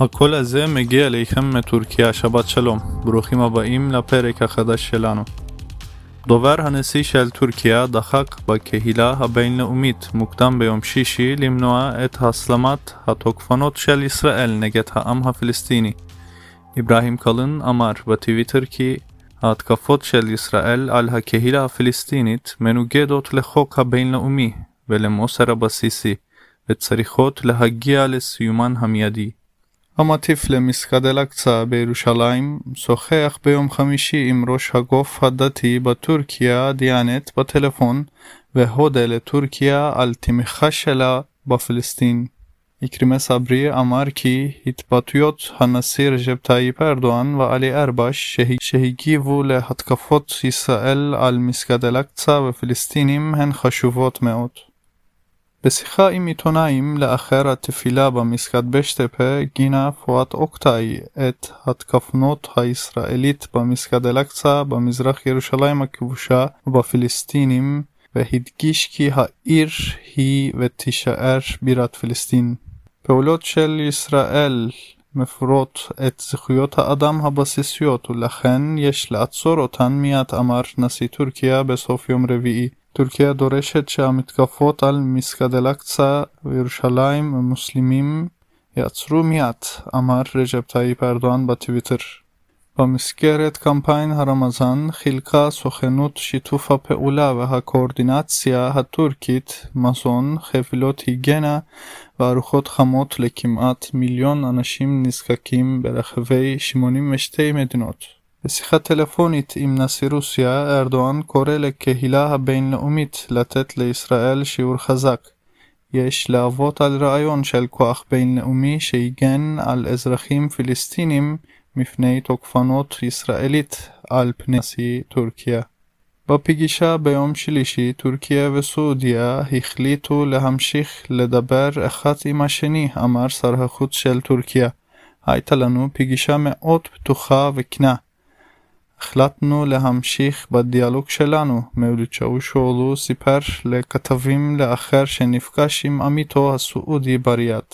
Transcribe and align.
הקול 0.00 0.34
הזה 0.34 0.66
מגיע 0.66 1.06
אליכם 1.06 1.50
מטורקיה, 1.50 2.12
שבת 2.12 2.48
שלום. 2.48 2.78
ברוכים 3.04 3.40
הבאים 3.40 3.92
לפרק 3.92 4.42
החדש 4.42 4.88
שלנו. 4.88 5.24
דובר 6.26 6.54
הנשיא 6.58 7.02
של 7.02 7.30
טורקיה 7.30 7.86
דחק 7.86 8.40
בקהילה 8.48 9.14
הבינלאומית 9.18 10.08
מוקדם 10.14 10.58
ביום 10.58 10.82
שישי 10.82 11.36
למנוע 11.36 11.92
את 12.04 12.16
הסלמת 12.20 12.92
התוקפנות 13.06 13.76
של 13.76 14.02
ישראל 14.02 14.50
נגד 14.50 14.82
העם 14.90 15.28
הפלסטיני. 15.28 15.92
אברהים 16.80 17.16
קלן 17.16 17.62
אמר 17.62 17.92
בטוויטר 18.06 18.64
כי 18.70 18.96
ההתקפות 19.42 20.02
של 20.02 20.30
ישראל 20.30 20.90
על 20.90 21.08
הקהילה 21.08 21.64
הפלסטינית 21.64 22.54
מנוגדות 22.60 23.34
לחוק 23.34 23.78
הבינלאומי 23.78 24.52
ולמוסר 24.88 25.50
הבסיסי, 25.50 26.14
וצריכות 26.68 27.44
להגיע 27.44 28.06
לסיומן 28.06 28.74
המיידי. 28.78 29.30
המטיף 29.98 30.50
למסגד 30.50 31.06
אל-אקצא 31.06 31.64
בירושלים 31.68 32.58
שוחח 32.74 33.38
ביום 33.44 33.70
חמישי 33.70 34.26
עם 34.30 34.44
ראש 34.48 34.70
הגוף 34.74 35.24
הדתי 35.24 35.78
בטורקיה 35.78 36.72
דיאנט 36.72 37.30
בטלפון 37.36 38.04
והודה 38.54 39.06
לטורקיה 39.06 39.92
על 39.94 40.14
תמיכה 40.14 40.70
שלה 40.70 41.20
בפלסטין. 41.46 42.26
איקרימה 42.82 43.18
סברי 43.18 43.72
אמר 43.72 44.02
כי 44.14 44.50
התבטאויות 44.66 45.50
הנשיא 45.58 46.10
רג'ב 46.10 46.36
טאיפ 46.36 46.82
ארדואן 46.82 47.34
ואלי 47.34 47.74
ארבש 47.74 48.40
שהגיבו 48.60 49.42
להתקפות 49.42 50.40
ישראל 50.44 51.14
על 51.18 51.38
מסגד 51.38 51.84
אל-אקצא 51.84 52.40
ופלסטינים 52.48 53.34
הן 53.34 53.52
חשובות 53.52 54.22
מאוד. 54.22 54.50
בשיחה 55.64 56.08
עם 56.08 56.26
עיתונאים 56.26 56.98
לאחר 56.98 57.48
התפילה 57.48 58.10
במסגד 58.10 58.70
בשטפה 58.70 59.38
גינה 59.54 59.92
פואט 59.92 60.34
אוקטאי 60.34 60.98
את 61.28 61.46
התקפנות 61.66 62.48
הישראלית 62.56 63.46
במסגד 63.54 64.06
אל-אקצא 64.06 64.62
במזרח 64.62 65.26
ירושלים 65.26 65.82
הכבושה 65.82 66.46
ובפלסטינים 66.66 67.82
והדגיש 68.14 68.86
כי 68.86 69.10
העיר 69.12 69.68
היא 70.16 70.52
ותישאר 70.58 71.38
בירת 71.62 71.96
פלסטין. 71.96 72.54
פעולות 73.02 73.42
של 73.42 73.80
ישראל 73.88 74.70
מפרות 75.14 75.92
את 76.06 76.22
זכויות 76.30 76.78
האדם 76.78 77.26
הבסיסיות 77.26 78.10
ולכן 78.10 78.78
יש 78.78 79.12
לעצור 79.12 79.58
אותן 79.58 79.92
מיד 79.92 80.26
אמר 80.38 80.60
נשיא 80.78 81.06
טורקיה 81.06 81.62
בסוף 81.62 82.08
יום 82.08 82.26
רביעי. 82.30 82.68
טורקיה 82.96 83.32
דורשת 83.32 83.88
שהמתקפות 83.88 84.82
על 84.82 84.98
מסגד 84.98 85.54
אל-אקצא 85.54 86.22
וירושלים 86.44 87.34
המוסלמים 87.34 88.28
יעצרו 88.76 89.22
מיד, 89.22 89.62
אמר 89.94 90.22
רג'ב 90.34 90.60
טאיפ 90.60 91.02
ארדואן 91.02 91.46
בטוויטר. 91.46 91.96
במסגרת 92.78 93.56
קמפיין 93.56 94.10
הרמזן 94.10 94.88
חילקה 94.90 95.50
סוכנות 95.50 96.16
שיתוף 96.16 96.70
הפעולה 96.70 97.32
והקואורדינציה 97.32 98.68
הטורקית 98.68 99.66
מזון, 99.74 100.36
חבילות 100.38 101.00
היגיינה 101.00 101.58
וארוחות 102.20 102.68
חמות 102.68 103.20
לכמעט 103.20 103.86
מיליון 103.94 104.44
אנשים 104.44 105.02
נזקקים 105.06 105.82
ברחבי 105.82 106.58
82 106.58 107.56
מדינות. 107.56 108.25
בשיחה 108.44 108.78
טלפונית 108.78 109.52
עם 109.56 109.74
נשיא 109.82 110.08
רוסיה, 110.08 110.78
ארדואן 110.78 111.22
קורא 111.22 111.50
לקהילה 111.50 112.26
הבינלאומית 112.26 113.26
לתת 113.30 113.76
לישראל 113.76 114.44
שיעור 114.44 114.76
חזק. 114.76 115.20
יש 115.92 116.30
להוות 116.30 116.80
על 116.80 117.04
רעיון 117.04 117.44
של 117.44 117.66
כוח 117.70 118.04
בינלאומי 118.10 118.80
שיגן 118.80 119.56
על 119.58 119.86
אזרחים 119.88 120.48
פלסטינים 120.48 121.36
מפני 121.76 122.20
תוקפנות 122.20 122.98
ישראלית 123.02 123.88
על 124.10 124.32
פני 124.36 124.58
נשיא 124.58 125.00
טורקיה. 125.08 125.62
בפגישה 126.28 126.96
ביום 126.96 127.34
שלישי, 127.34 127.92
טורקיה 127.92 128.50
וסעודיה 128.50 129.40
החליטו 129.52 130.26
להמשיך 130.26 130.88
לדבר 131.10 131.70
אחד 131.86 132.14
עם 132.24 132.42
השני, 132.42 132.88
אמר 133.04 133.28
שר 133.28 133.62
החוץ 133.62 133.94
של 133.94 134.20
טורקיה. 134.20 134.68
הייתה 135.26 135.54
לנו 135.54 135.88
פגישה 135.92 136.36
מאוד 136.36 136.88
פתוחה 136.88 137.50
וכנה. 137.54 137.94
החלטנו 139.00 139.66
להמשיך 139.66 140.46
בדיאלוג 140.50 141.08
שלנו, 141.08 141.62
מולד 141.74 142.12
שאושולו 142.12 142.96
סיפר 142.96 143.38
לכתבים 143.64 144.56
לאחר 144.56 145.04
שנפגש 145.04 145.84
עם 145.86 146.02
עמיתו 146.02 146.54
הסעודי 146.54 147.18
בריאד. 147.18 147.64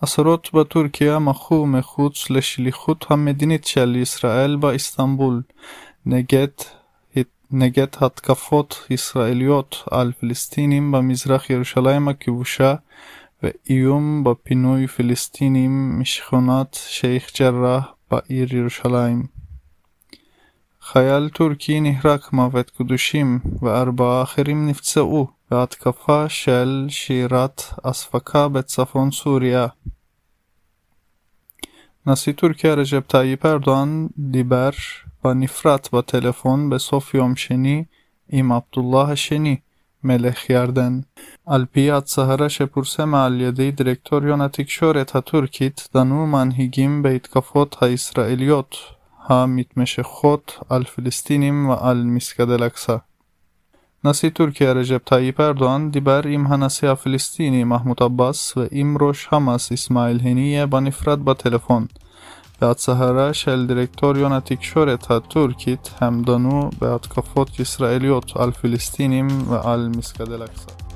עשרות 0.00 0.50
בטורקיה 0.54 1.18
מחו 1.18 1.66
מחוץ 1.66 2.30
לשליחות 2.30 3.04
המדינית 3.10 3.64
של 3.64 3.96
ישראל 3.96 4.56
באיסטנבול 4.56 5.42
נגד, 6.06 6.48
נגד 7.50 7.86
התקפות 8.00 8.86
ישראליות 8.90 9.84
על 9.90 10.12
פלסטינים 10.20 10.92
במזרח 10.92 11.50
ירושלים 11.50 12.08
הכבושה 12.08 12.74
ואיום 13.42 14.24
בפינוי 14.24 14.86
פלסטינים 14.86 16.00
משכונת 16.00 16.74
שייח' 16.74 17.40
ג'ראח 17.40 17.84
בעיר 18.10 18.54
ירושלים. 18.56 19.22
חייל 20.82 21.28
טורקי 21.28 21.80
נהרג 21.80 22.20
מוות 22.32 22.70
קדושים 22.70 23.38
וארבעה 23.62 24.22
אחרים 24.22 24.68
נפצעו 24.68 25.28
בהתקפה 25.50 26.28
של 26.28 26.86
שירת 26.88 27.62
אספקה 27.82 28.48
בצפון 28.48 29.10
סוריה. 29.10 29.66
נשיא 32.06 32.32
טורקיה 32.32 32.74
רג'ב 32.74 33.00
טאיפ 33.00 33.46
ארדואן 33.46 34.06
דיבר 34.18 34.70
בנפרד 35.24 35.80
בטלפון 35.92 36.70
בסוף 36.70 37.14
יום 37.14 37.36
שני 37.36 37.84
עם 38.28 38.52
עבדוללה 38.52 39.12
השני, 39.12 39.56
מלך 40.04 40.50
ירדן. 40.50 41.00
על 41.46 41.66
פי 41.72 41.90
הצהרה 41.90 42.48
שפורסמה 42.48 43.24
על 43.24 43.40
ידי 43.40 43.70
דירקטוריון 43.70 44.40
התקשורת 44.40 45.16
הטורקית, 45.16 45.88
דנו 45.94 46.26
מנהיגים 46.26 47.02
בהתקפות 47.02 47.76
הישראליות 47.80 48.76
המתמשכות 49.26 50.58
על 50.68 50.84
פלסטינים 50.84 51.68
ועל 51.68 52.02
מסגד 52.04 52.50
אל-אקצא. 52.50 52.96
נשיא 54.04 54.30
טורקיה 54.30 54.72
רג'ב 54.72 54.98
טאיפ 54.98 55.40
ארדואן 55.40 55.90
דיבר 55.90 56.20
עם 56.26 56.46
הנשיא 56.46 56.88
הפלסטיני 56.88 57.64
מחמוד 57.64 57.96
עבאס 58.00 58.56
ועם 58.56 58.96
ראש 59.00 59.26
חמאס 59.26 59.72
אסמאעיל 62.62 63.00
הנייה 63.00 63.14
בנפרד 63.14 63.16
בטלפון. 63.16 63.30
בהצהרה 63.30 63.34
של 63.34 63.66
דירקטוריון 63.66 64.32
התקשורת 64.32 65.10
הטורקית 65.10 65.90
הם 66.00 66.22
דנו 66.22 66.70
בהתקפות 66.78 67.60
ישראליות 67.60 68.32
על 68.36 68.50
פלסטינים 68.50 69.28
ועל 69.48 69.90
מסגד 69.96 70.32
אל-אקצא. 70.32 70.89